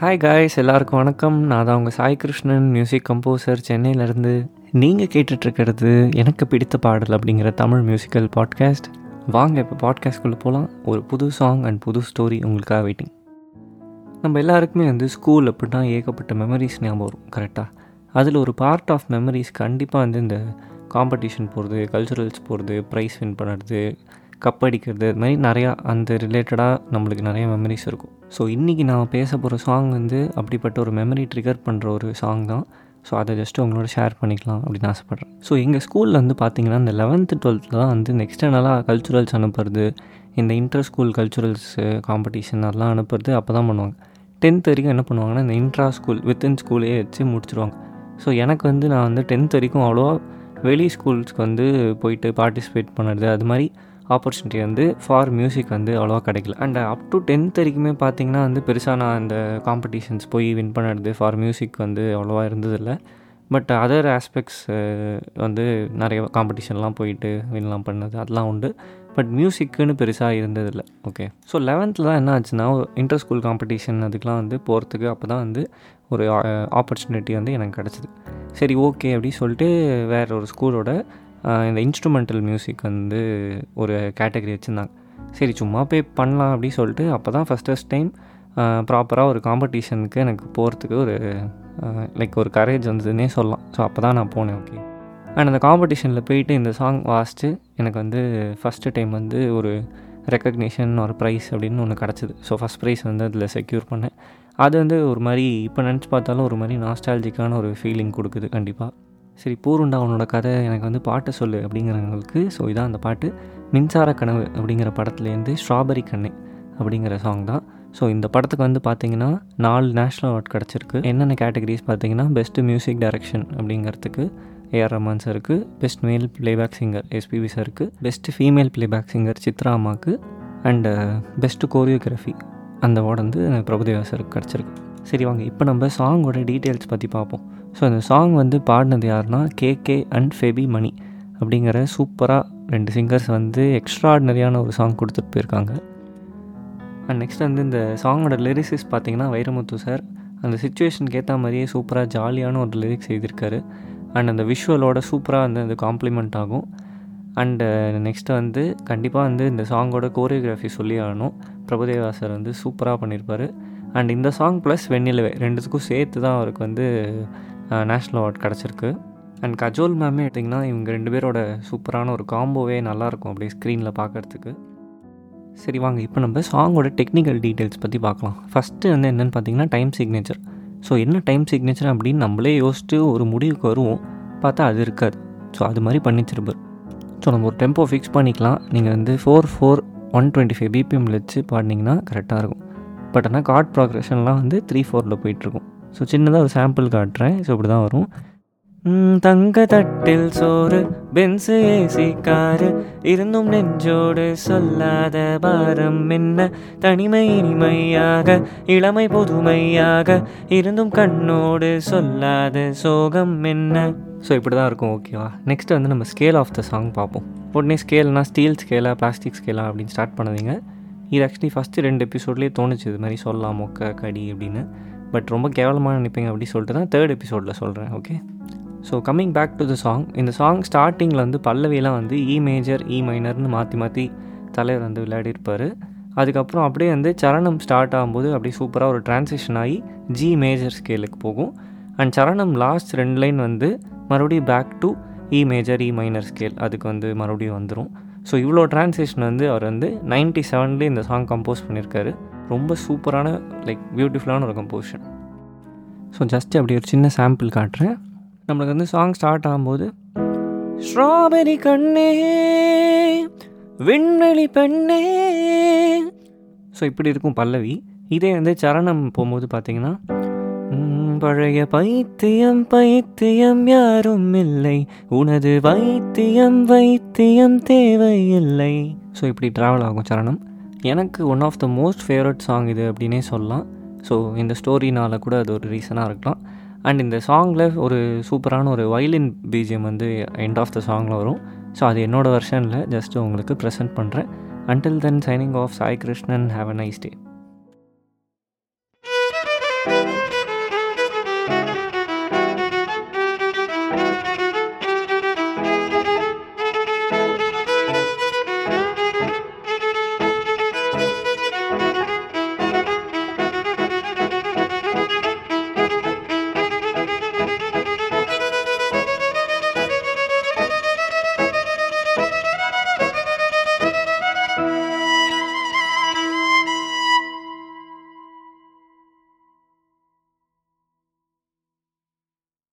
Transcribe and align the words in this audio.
Hi 0.00 0.18
guys 0.18 0.56
எல்லாருக்கும் 0.56 0.98
வணக்கம். 0.98 1.38
நான் 1.40 1.64
தான் 1.64 1.76
உங்கள் 1.76 1.92
சாய் 1.92 2.16
கிருஷ்ணன் 2.16 2.70
மியூசிக் 2.70 3.10
கம்போசர் 3.10 3.60
சென்னையிலேருந்து 3.68 4.50
நீங்கள் 4.72 5.06
கேட்டுட்ருக்கிறது 5.06 6.14
எனக்கு 6.14 6.46
பிடித்த 6.46 6.78
பாடல் 6.78 7.18
அப்படிங்கிற 7.18 7.54
தமிழ் 7.54 7.82
மியூசிக்கல் 7.88 8.28
பாட்காஸ்ட் 8.36 8.84
வாங்க 9.26 9.60
இப்போ 9.60 9.76
பாட்காஸ்ட்குள்ளே 9.76 10.38
போகலாம் 10.38 10.70
ஒரு 10.84 11.02
புது 11.02 11.30
சாங் 11.30 11.62
அண்ட் 11.62 11.80
புது 11.80 12.00
ஸ்டோரி 12.00 12.44
உங்களுக்காக 12.44 12.88
வெயிட்டிங் 12.88 13.12
நம்ம 14.22 14.38
எல்லாருக்குமே 14.38 14.84
வந்து 14.84 15.08
ஸ்கூல் 15.08 15.56
அப்படின்னா 15.56 15.82
ஏகப்பட்ட 15.90 16.34
மெமரிஸ் 16.34 16.80
ஞாபகம் 16.80 16.98
வரும் 16.98 17.20
கரெக்டாக 17.36 17.68
அதில் 18.12 18.36
ஒரு 18.36 18.54
பார்ட் 18.54 18.90
ஆஃப் 18.90 19.06
மெமரிஸ் 19.08 19.52
கண்டிப்பாக 19.52 20.04
வந்து 20.04 20.18
இந்த 20.18 20.38
காம்படிஷன் 20.94 21.50
போகிறது 21.54 21.88
கல்ச்சுரல்ஸ் 21.92 22.46
போகிறது 22.48 22.86
ப்ரைஸ் 22.90 23.18
வின் 23.20 23.34
பண்ணுறது 23.34 23.96
கப் 24.44 24.62
அடிக்கிறது 24.66 25.06
இது 25.10 25.20
மாதிரி 25.22 25.36
நிறையா 25.46 25.70
அந்த 25.92 26.16
ரிலேட்டடாக 26.24 26.74
நம்மளுக்கு 26.94 27.24
நிறைய 27.28 27.44
மெமரிஸ் 27.52 27.86
இருக்கும். 27.90 28.12
ஸோ 28.36 28.42
இன்றைக்கி 28.54 28.84
நான் 28.90 29.10
பேச 29.16 29.30
போகிற 29.42 29.56
சாங் 29.64 29.88
வந்து 29.96 30.18
அப்படிப்பட்ட 30.40 30.76
ஒரு 30.84 30.92
மெமரி 30.98 31.24
ட்ரிகர் 31.32 31.60
பண்ணுற 31.66 31.86
ஒரு 31.96 32.08
சாங் 32.20 32.44
தான். 32.52 32.64
ஸோ 33.08 33.12
அதை 33.20 33.34
ஜஸ்ட்டு 33.40 33.62
உங்களோட 33.64 33.88
ஷேர் 33.96 34.14
பண்ணிக்கலாம் 34.20 34.62
அப்படின்னு 34.64 34.88
ஆசைப்பட்றேன். 34.92 35.30
ஸோ 35.46 35.52
எங்கள் 35.64 35.82
ஸ்கூலில் 35.86 36.18
வந்து 36.20 36.34
பார்த்திங்கன்னா 36.42 36.78
இந்த 36.84 36.94
லெவன்த்து 37.00 37.36
டுவெல்த்தில் 37.42 37.76
தான் 37.82 37.92
வந்து 37.94 38.12
இந்த 38.14 38.24
எக்ஸ்டர்னலாக 38.28 38.78
கல்ச்சுரல்ஸ் 38.88 39.34
அனுப்புறது 39.38 39.84
இந்த 40.40 40.52
இன்டர் 40.60 40.86
ஸ்கூல் 40.88 41.12
கல்ச்சுரல்ஸு 41.18 41.84
காம்படிஷன் 42.08 42.64
அதெல்லாம் 42.68 42.92
அனுப்புறது 42.94 43.30
அப்போ 43.38 43.52
தான் 43.58 43.68
பண்ணுவாங்க. 43.70 43.94
டென்த் 44.42 44.68
வரைக்கும் 44.70 44.94
என்ன 44.94 45.04
பண்ணுவாங்கன்னா 45.08 45.44
இந்த 45.46 45.54
இன்ட்ரா 45.62 45.86
ஸ்கூல் 45.98 46.20
வித்தின் 46.30 46.58
ஸ்கூலே 46.62 46.92
வச்சு 47.02 47.22
முடிச்சிருவாங்க. 47.32 47.74
ஸோ 48.24 48.28
எனக்கு 48.44 48.64
வந்து 48.70 48.86
நான் 48.94 49.06
வந்து 49.08 49.22
டென்த் 49.30 49.56
வரைக்கும் 49.58 49.84
அவ்வளோவா 49.86 50.14
வெளி 50.66 50.86
ஸ்கூல்ஸ்க்கு 50.96 51.40
வந்து 51.46 51.66
போயிட்டு 52.02 52.28
பார்ட்டிசிபேட் 52.40 52.90
பண்ணுறது 52.96 53.26
அது 53.34 53.44
மாதிரி 53.52 53.66
ஆப்பர்ச்சுனிட்டி 54.16 54.58
வந்து 54.66 54.84
ஃபார் 55.04 55.30
மியூசிக் 55.38 55.72
வந்து 55.76 55.92
அவ்வளோவா 55.98 56.20
கிடைக்கல. 56.28 56.54
அண்ட் 56.64 56.78
அப் 56.92 57.06
டு 57.12 57.18
டென்த் 57.30 57.58
வரைக்குமே 57.60 57.92
பார்த்தீங்கன்னா 58.04 58.42
வந்து 58.48 58.60
பெருசாக 58.68 58.96
நான் 59.02 59.18
அந்த 59.22 59.36
காம்படிஷன்ஸ் 59.68 60.26
போய் 60.34 60.48
வின் 60.58 60.74
பண்ணுறது 60.76 61.12
ஃபார் 61.18 61.38
மியூசிக் 61.42 61.76
வந்து 61.84 62.04
அவ்வளோவா 62.18 62.44
இருந்ததில்லை. 62.50 62.96
பட் 63.54 63.70
அதர் 63.82 64.06
ஆஸ்பெக்ட்ஸ் 64.16 64.58
வந்து 65.44 65.62
நிறைய 66.02 66.18
காம்படிஷன்லாம் 66.36 66.96
போயிட்டு 66.98 67.30
வின்லாம் 67.54 67.86
பண்ணது 67.88 68.14
அதெல்லாம் 68.22 68.48
உண்டு. 68.50 68.68
பட் 69.16 69.30
மியூசிக்குன்னு 69.38 69.94
பெருசாக 70.00 70.36
இருந்ததில்லை. 70.40 70.84
ஓகே 71.08 71.24
ஸோ 71.50 71.56
லெவன்த்தில் 71.68 72.08
தான் 72.08 72.18
என்ன 72.20 72.34
ஆச்சுன்னா 72.36 72.66
இன்டர் 73.02 73.20
ஸ்கூல் 73.22 73.42
காம்படிஷன் 73.46 73.98
அதுக்கெலாம் 74.08 74.40
வந்து 74.42 74.56
போகிறதுக்கு 74.68 75.08
அப்போ 75.12 75.26
தான் 75.32 75.42
வந்து 75.46 75.62
ஒரு 76.14 76.24
ஆப்பர்ச்சுனிட்டி 76.80 77.32
வந்து 77.38 77.54
எனக்கு 77.56 77.74
கிடச்சிது. 77.80 78.08
சரி 78.60 78.74
ஓகே 78.86 79.10
அப்படி 79.16 79.32
சொல்லிட்டு 79.40 79.68
வேறு 80.12 80.32
ஒரு 80.38 80.46
ஸ்கூலோட 80.52 80.92
இந்த 81.68 81.80
இன்ஸ்ட்ருமெண்டல் 81.86 82.42
மியூசிக் 82.48 82.82
வந்து 82.88 83.20
ஒரு 83.82 83.94
கேட்டகரி 84.20 84.52
வச்சுருந்தாங்க. 84.56 84.92
சரி 85.38 85.52
சும்மா 85.60 85.80
போய் 85.90 86.02
பண்ணலாம் 86.18 86.52
அப்படின்னு 86.54 86.76
சொல்லிட்டு 86.80 87.04
அப்போ 87.16 87.30
தான் 87.36 87.46
ஃபஸ்ட் 87.48 87.70
ஃபஸ்ட் 87.70 87.90
டைம் 87.94 88.10
ப்ராப்பராக 88.88 89.32
ஒரு 89.32 89.40
காம்படிஷனுக்கு 89.48 90.18
எனக்கு 90.24 90.46
போகிறதுக்கு 90.56 90.96
ஒரு 91.04 91.16
லைக் 92.20 92.38
ஒரு 92.42 92.50
கரேஜ் 92.56 92.86
வந்ததுன்னே 92.90 93.26
சொல்லலாம். 93.36 93.64
ஸோ 93.74 93.80
அப்போ 93.86 94.00
தான் 94.04 94.16
நான் 94.18 94.32
போனேன் 94.36 94.58
ஓகே 94.60 94.78
அண்ட் 95.36 95.48
அந்த 95.50 95.60
காம்படிஷனில் 95.66 96.26
போயிட்டு 96.28 96.52
இந்த 96.60 96.70
சாங் 96.78 97.00
வாசித்து 97.12 97.48
எனக்கு 97.80 97.98
வந்து 98.02 98.20
ஃபஸ்ட்டு 98.62 98.92
டைம் 98.96 99.12
வந்து 99.18 99.40
ஒரு 99.58 99.72
ரெக்கக்னிஷன் 100.34 100.92
ஒரு 101.04 101.14
ப்ரைஸ் 101.20 101.46
அப்படின்னு 101.52 101.82
ஒன்று 101.84 101.96
கிடச்சிது. 102.02 102.32
ஸோ 102.46 102.52
ஃபஸ்ட் 102.60 102.80
ப்ரைஸ் 102.82 103.02
வந்து 103.10 103.24
அதில் 103.28 103.50
செக்யூர் 103.54 103.86
பண்ணேன். 103.92 104.14
அது 104.58 104.74
வந்து 104.82 104.96
ஒரு 105.10 105.20
மாதிரி 105.26 105.46
இப்போ 105.68 105.80
நினச்சி 105.88 106.08
பார்த்தாலும் 106.14 106.46
ஒரு 106.48 106.56
மாதிரி 106.62 106.76
நாஸ்டாலஜிக்கான 106.86 107.56
ஒரு 107.60 107.70
ஃபீலிங் 107.80 108.12
கொடுக்குது 108.18 108.48
கண்டிப்பாக 108.56 108.90
சரி 109.40 109.56
பூருண்டா 109.64 109.98
உன்னோட 110.04 110.24
கதை 110.32 110.52
எனக்கு 110.68 110.86
வந்து 110.88 111.00
பாட்டை 111.08 111.32
சொல்லு 111.40 111.58
அப்படிங்கிறவங்களுக்கு 111.66 112.40
ஸோ 112.56 112.62
இதான் 112.72 112.88
அந்த 112.90 113.00
பாட்டு. 113.06 113.28
மின்சார 113.74 114.12
கனவு 114.20 114.44
அப்படிங்கிற 114.58 114.90
படத்துலேருந்து 114.98 115.52
ஸ்ட்ராபெரி 115.62 116.02
கண்ணு 116.10 116.30
அப்படிங்கிற 116.78 117.16
சாங் 117.24 117.44
தான். 117.50 117.62
ஸோ 117.98 118.02
இந்த 118.14 118.26
படத்துக்கு 118.34 118.64
வந்து 118.66 118.80
பார்த்திங்கன்னா 118.88 119.30
நாலு 119.66 119.88
நேஷ்னல் 120.00 120.28
அவார்ட் 120.30 120.50
கிடச்சிருக்கு. 120.54 120.98
என்னென்ன 121.10 121.36
கேட்டகரிஸ் 121.42 121.86
பார்த்தீங்கன்னா 121.88 122.26
பெஸ்ட்டு 122.38 122.64
மியூசிக் 122.70 123.00
டைரக்ஷன் 123.04 123.46
அப்படிங்கிறதுக்கு 123.58 124.24
ஏஆர் 124.78 124.94
ரமான் 124.94 125.22
சாருக்கு 125.24 125.54
best 125.82 126.04
male 126.08 126.26
playback 126.36 126.76
singer 126.80 127.06
SPB 127.18 127.48
சாருக்கு 127.54 127.86
best 128.06 128.34
female 128.36 128.70
playback 128.76 129.10
singer 129.14 129.40
Chithra 129.46 129.72
அம்மாவுக்கு 129.78 130.12
அண்டு 130.70 130.92
பெஸ்ட்டு 131.44 131.72
கோரியோகிராஃபி 131.74 132.34
அந்த 132.86 132.96
அவார்டு 133.02 133.22
வந்து 133.24 133.40
பிரபுதேவா 133.70 134.04
சாருக்கு 134.10 134.34
கிடச்சிருக்கு. 134.36 134.74
சரி 135.08 135.24
வாங்க. 135.24 135.42
இப்போ 135.42 135.64
நம்ம 135.64 135.88
சாங்கோட 135.98 136.38
டீட்டெயில்ஸ் 136.50 136.90
பற்றி 136.92 137.08
பார்ப்போம். 137.08 137.42
ஸோ 137.76 137.84
அந்த 137.84 138.00
சாங் 138.00 138.34
வந்து 138.34 138.56
பாடினது 138.70 139.06
யாருன்னா 139.12 139.40
K 139.60 139.70
K 139.86 139.96
and 140.16 140.32
Febi 140.38 140.64
Mani 140.74 140.90
அப்படிங்கிற 141.40 141.78
சூப்பராக 141.96 142.42
ரெண்டு 142.74 142.90
சிங்கர்ஸ் 142.92 143.28
வந்து 143.36 143.62
எக்ஸ்ட்ராடினரியான 143.80 144.60
ஒரு 144.60 144.72
சாங் 144.78 144.98
கொடுத்துட்டு 145.00 145.32
போயிருக்காங்க. 145.34 145.72
அண்ட் 147.08 147.20
நெக்ஸ்ட் 147.22 147.46
வந்து 147.46 147.62
இந்த 147.62 147.80
சாங்கோட 148.02 148.36
லிரிக்ஸஸ் 148.46 148.86
பார்த்தீங்கன்னா 148.90 149.28
வைரமுத்து 149.34 149.78
சார். 149.86 150.02
அந்த 150.42 150.56
சுச்சுவேஷனுக்கு 150.64 151.18
ஏற்ற 151.20 151.34
மாதிரியே 151.36 151.66
சூப்பராக 151.72 152.08
ஜாலியான 152.16 152.60
ஒரு 152.64 152.78
லிரிக்ஸ் 152.84 153.10
எழுதியிருக்காரு. 153.12 153.58
அண்ட் 154.14 154.28
அந்த 154.28 154.42
விஷுவலோட 154.42 154.98
சூப்பராக 155.10 155.46
வந்து 155.46 155.60
அது 155.60 155.74
காம்ப்ளிமெண்ட் 155.86 156.36
ஆகும். 156.42 156.66
அண்டு 157.40 157.66
நெக்ஸ்ட்டு 158.06 158.32
uh, 158.32 158.38
வந்து 158.40 158.62
கண்டிப்பாக 158.84 159.24
வந்து 159.28 159.44
இந்த 159.46 159.62
சாங்கோட 159.70 160.06
கோரியோகிராஃபி 160.18 160.68
சொல்லி 160.78 160.96
ஆகணும். 161.00 161.34
பிரபுதேவா 161.66 162.08
சார் 162.08 162.32
வந்து 162.36 162.52
சூப்பராக 162.62 162.96
பண்ணியிருப்பார். 163.02 163.46
அண்ட் 163.98 164.10
இந்த 164.16 164.28
சாங் 164.38 164.58
ப்ளஸ் 164.64 164.86
வெண்ணிலவே 164.92 165.32
ரெண்டுத்துக்கும் 165.44 165.86
சேர்த்து 165.90 166.18
தான் 166.24 166.36
அவருக்கு 166.38 166.60
வந்து 166.66 166.84
நேஷ்னல் 167.90 168.20
அவார்ட் 168.20 168.42
கிடச்சிருக்கு. 168.44 168.90
அண்ட் 169.44 169.56
கஜோல் 169.62 169.94
மேமே 170.00 170.22
எடுத்திங்கன்னா 170.26 170.60
இவங்க 170.70 170.88
ரெண்டு 170.96 171.10
பேரோட 171.14 171.38
சூப்பரான 171.68 172.12
ஒரு 172.16 172.24
காம்போவே 172.32 172.76
நல்லாயிருக்கும் 172.88 173.32
அப்படியே 173.32 173.52
ஸ்க்ரீனில் 173.54 173.96
பார்க்குறதுக்கு 174.00 174.52
சரி 175.62 175.78
வாங்க 175.84 175.98
இப்போ 176.06 176.18
நம்ம 176.24 176.42
சாங்கோட 176.50 176.88
டெக்னிக்கல் 177.00 177.38
டீட்டெயில்ஸ் 177.44 177.80
பற்றி 177.84 177.98
பார்க்கலாம் 178.06 178.36
ஃபஸ்ட்டு 178.52 178.92
வந்து 178.94 179.08
என்னென்னு 179.12 179.32
பார்த்தீங்கன்னா 179.36 179.68
டைம் 179.74 179.90
சிக்னேச்சர் 179.98 180.40
ஸோ 180.86 180.92
என்ன 181.04 181.16
டைம் 181.28 181.44
சிக்னேச்சர் 181.50 181.90
அப்படின்னு 181.92 182.22
நம்மளே 182.24 182.52
யோசிச்சு 182.64 182.98
ஒரு 183.14 183.24
முடிவுக்கு 183.32 183.66
வருவோம். 183.70 184.00
பார்த்தா 184.42 184.68
அது 184.70 184.80
இருக்காது. 184.86 185.16
ஸோ 185.56 185.62
அது 185.70 185.80
மாதிரி 185.86 186.00
பண்ணிச்சிருப்பார் 186.06 186.60
ஸோ 187.22 187.30
நம்ம 187.34 187.46
ஒரு 187.50 187.56
டெம்போ 187.62 187.84
ஃபிக்ஸ் 187.90 188.12
பண்ணிக்கலாம். 188.16 188.58
நீங்கள் 188.74 188.94
வந்து 188.96 189.14
four 189.22 189.48
four 189.54 189.82
one 190.18 190.30
twenty 190.34 190.56
five 190.58 190.72
பிபிஎம்மில் 190.76 191.16
வச்சு 191.18 191.40
பாடினீங்கன்னா 191.50 191.96
கரெக்டாக 192.10 192.42
இருக்கும். 192.42 192.62
பட் 193.14 193.28
ஆனால் 193.30 193.46
கார்ட் 193.50 193.72
ப்ராக்ரெஷன்லாம் 193.76 194.40
வந்து 194.42 194.58
த்ரீ 194.70 194.82
ஃபோரில் 194.88 195.20
போயிட்டுருக்கும். 195.22 195.68
ஸோ 195.96 196.02
சின்னதாக 196.14 196.44
ஒரு 196.46 196.52
சாம்பிள் 196.58 196.88
காட்டுறேன். 196.96 197.38
ஸோ 197.46 197.50
இப்படி 197.54 197.70
தான் 197.74 197.86
வரும் 197.86 198.08
தங்க 199.24 199.64
தட்டில் 199.72 200.28
சோறு 200.36 200.78
பென்சு 201.16 201.56
ஏசி 201.72 202.06
காரு 202.26 202.68
இருந்தும் 203.12 203.50
நெஞ்சோடு 203.54 204.24
சொல்லாத 204.44 205.16
பாரம் 205.44 205.98
என்ன? 206.16 206.46
தனிமை 206.84 207.20
இனிமையாக 207.38 208.38
இளமை 208.76 209.04
புதுமையாக 209.14 210.16
இருந்தும் 210.58 210.94
கண்ணோடு 210.98 211.70
சொல்லாத 211.90 212.64
சோகம் 212.84 213.36
என்ன? 213.52 213.84
ஸோ 214.28 214.32
இப்படி 214.40 214.56
தான் 214.60 214.70
இருக்கும் 214.70 214.94
ஓகேவா 214.96 215.28
நெக்ஸ்ட் 215.50 215.76
வந்து 215.76 215.92
நம்ம 215.94 216.06
ஸ்கேல் 216.12 216.40
ஆஃப் 216.42 216.56
த 216.58 216.64
சாங் 216.70 216.90
பார்ப்போம். 216.98 217.26
உடனே 217.56 217.76
ஸ்கேல்னால் 217.84 218.28
ஸ்டீல் 218.30 218.60
ஸ்கேலா 218.62 218.94
பிளாஸ்டிக் 219.02 219.38
ஸ்கேலா 219.40 219.66
அப்படின்னு 219.68 219.94
ஸ்டார்ட் 219.96 220.16
பண்ணாதீங்க. 220.18 220.54
இது 221.10 221.22
ஆக்சுவலி 221.26 221.50
ஃபஸ்ட்டு 221.54 221.84
ரெண்டு 221.86 222.04
எபிசோட்லேயே 222.08 222.52
தோணுச்சு 222.58 222.86
இது 222.90 222.98
மாதிரி 223.04 223.18
சொல்லலாம் 223.24 223.58
மொக்க 223.62 223.90
கடி 224.02 224.24
அப்படின்னு. 224.32 224.62
பட் 225.14 225.30
ரொம்ப 225.34 225.46
கேவலமாக 225.58 225.94
நினைப்பீங்க 226.00 226.28
அப்படின்னு 226.30 226.54
சொல்லிட்டு 226.54 226.76
தான் 226.78 226.90
தேர்ட் 226.94 227.14
எபிசோடில் 227.16 227.58
சொல்கிறேன் 227.60 227.92
okay 227.98 228.16
so 228.88 228.96
coming 229.08 229.32
back 229.38 229.56
to 229.56 229.64
the 229.70 229.74
song 229.84 230.04
இந்த 230.20 230.32
சாங் 230.40 230.60
ஸ்டார்டிங்கில் 230.68 231.22
வந்து 231.24 231.38
பல்லவியெல்லாம் 231.46 231.96
வந்து 232.00 232.16
e 232.16 232.34
E 232.34 232.36
major 232.40 232.82
E 232.86 232.98
e 232.98 233.06
மைனர்னு 233.08 233.50
மாற்றி 233.56 233.78
மாற்றி 233.82 234.04
தலைவர் 234.52 234.84
வந்து 234.86 235.02
விளையாடிருப்பார் 235.04 235.66
அதுக்கப்புறம் 236.14 236.64
அப்படியே 236.66 236.90
வந்து 236.90 237.10
சரணம் 237.22 237.58
ஸ்டார்ட் 237.64 237.94
ஆகும்போது 237.98 238.28
அப்படியே 238.32 238.54
சூப்பராக 238.60 238.92
ஒரு 238.92 239.00
டிரான்சிஷன் 239.08 239.58
ஆகி 239.62 239.76
ஜி 240.10 240.30
மேஜர் 240.36 240.76
ஸ்கேலுக்கு 240.78 241.18
போகும். 241.18 241.52
அண்ட் 241.96 242.14
சரணம் 242.16 242.54
லாஸ்ட் 242.62 242.92
ரெண்டு 242.94 243.20
லைன் 243.22 243.40
வந்து 243.46 243.68
மறுபடியும் 244.08 244.48
back 244.52 244.72
to 244.82 244.88
E 245.30 245.40
major 245.44 245.82
E 245.86 245.90
minor 245.98 246.28
scale 246.30 246.56
அதுக்கு 246.58 246.86
வந்து 246.88 247.08
மறுபடியும் 247.14 247.56
வந்துடும் 247.58 247.90
ஸோ 248.28 248.34
இவ்வளோ 248.44 248.62
டிரான்ஸ்லேஷன் 248.72 249.24
வந்து 249.28 249.44
அவர் 249.50 249.64
வந்து 249.64 249.88
நைன்ட்டி 250.08 250.42
செவன்லேயே 250.50 250.90
இந்த 250.92 251.02
சாங் 251.02 251.26
கம்போஸ் 251.26 251.62
பண்ணியிருக்காரு 251.68 252.12
ரொம்ப 252.48 252.76
சூப்பரான 252.86 253.28
லைக் 253.66 253.82
பியூட்டிஃபுல்லான 253.96 254.46
ஒரு 254.48 254.54
கம்போசிஷன் 254.60 255.04
ஸோ 256.16 256.22
ஜஸ்ட் 256.34 256.54
அப்படி 256.58 256.74
ஒரு 256.74 256.86
சின்ன 256.86 257.08
சாம்பிள் 257.16 257.50
காட்டுறேன். 257.56 257.96
நம்மளுக்கு 258.48 258.74
வந்து 258.74 258.86
சாங் 258.86 259.12
ஸ்டார்ட் 259.12 259.46
ஆகும்போது 259.46 259.86
ஸ்ட்ராபெரி 260.86 261.56
கண்ணே 261.58 262.08
விண்வெளி 263.88 264.48
பெண்ணே. 264.48 265.02
ஸோ 266.78 266.82
இப்படி 266.84 267.08
இருக்கும் 267.08 267.36
பல்லவி. 267.40 267.74
இதே 268.08 268.32
வந்து 268.32 268.54
சரணம் 268.62 269.02
போகும்போது 269.12 269.46
பார்த்தீங்கன்னா 269.54 269.92
பழைய 271.22 271.66
பைத்தியம் 271.66 272.66
பைத்தியம் 272.72 273.66
யாரும் 273.66 274.34
இல்லை. 274.34 274.86
உனது 275.18 275.60
வைத்தியம் 275.60 276.64
வைத்தியம் 276.64 277.58
தேவையில்லை. 277.62 278.74
ஸோ 279.18 279.22
இப்படி 279.24 279.48
ட்ராவல் 279.58 279.84
ஆகும் 279.86 280.06
சரணம். 280.10 280.40
எனக்கு 280.82 281.20
one 281.28 281.40
of 281.40 281.58
the 281.62 281.68
most 281.78 282.04
favourite 282.06 282.44
song 282.46 282.68
இது 282.68 282.92
அப்படின்னே 282.92 283.18
சொல்லலாம். 283.30 283.64
ஸோ 284.08 284.36
இந்த 284.36 284.54
ஸ்டோரினால் 284.60 285.18
கூட 285.18 285.38
அது 285.38 285.52
ஒரு 285.52 285.68
ரீசனாக 285.68 286.08
இருக்கலாம். 286.10 286.40
அண்ட் 286.82 287.00
இந்த 287.00 287.20
சாங்கில் 287.28 287.74
ஒரு 287.86 287.98
சூப்பரான 288.28 288.70
ஒரு 288.70 288.88
வயலின் 288.94 289.30
பீஜியம் 289.54 289.88
வந்து 289.90 290.08
எண்ட் 290.46 290.58
ஆஃப் 290.58 290.74
த 290.76 290.82
சாங்கில் 290.90 291.18
வரும். 291.22 291.40
ஸோ 291.78 291.84
அது 291.84 292.00
என்னோடய 292.08 292.36
வெர்ஷனில் 292.36 292.86
ஜஸ்ட்டு 292.96 293.22
உங்களுக்கு 293.24 293.56
ப்ரெசென்ட் 293.64 293.92
பண்ணுறேன் 293.98 294.30
until 294.66 295.02
then 295.06 295.20
signing 295.28 295.56
off 295.64 295.76
Sai 295.80 296.00
Krishnan 296.06 296.48
have 296.58 296.70
a 296.74 296.78
nice 296.82 297.02
day 297.02 297.10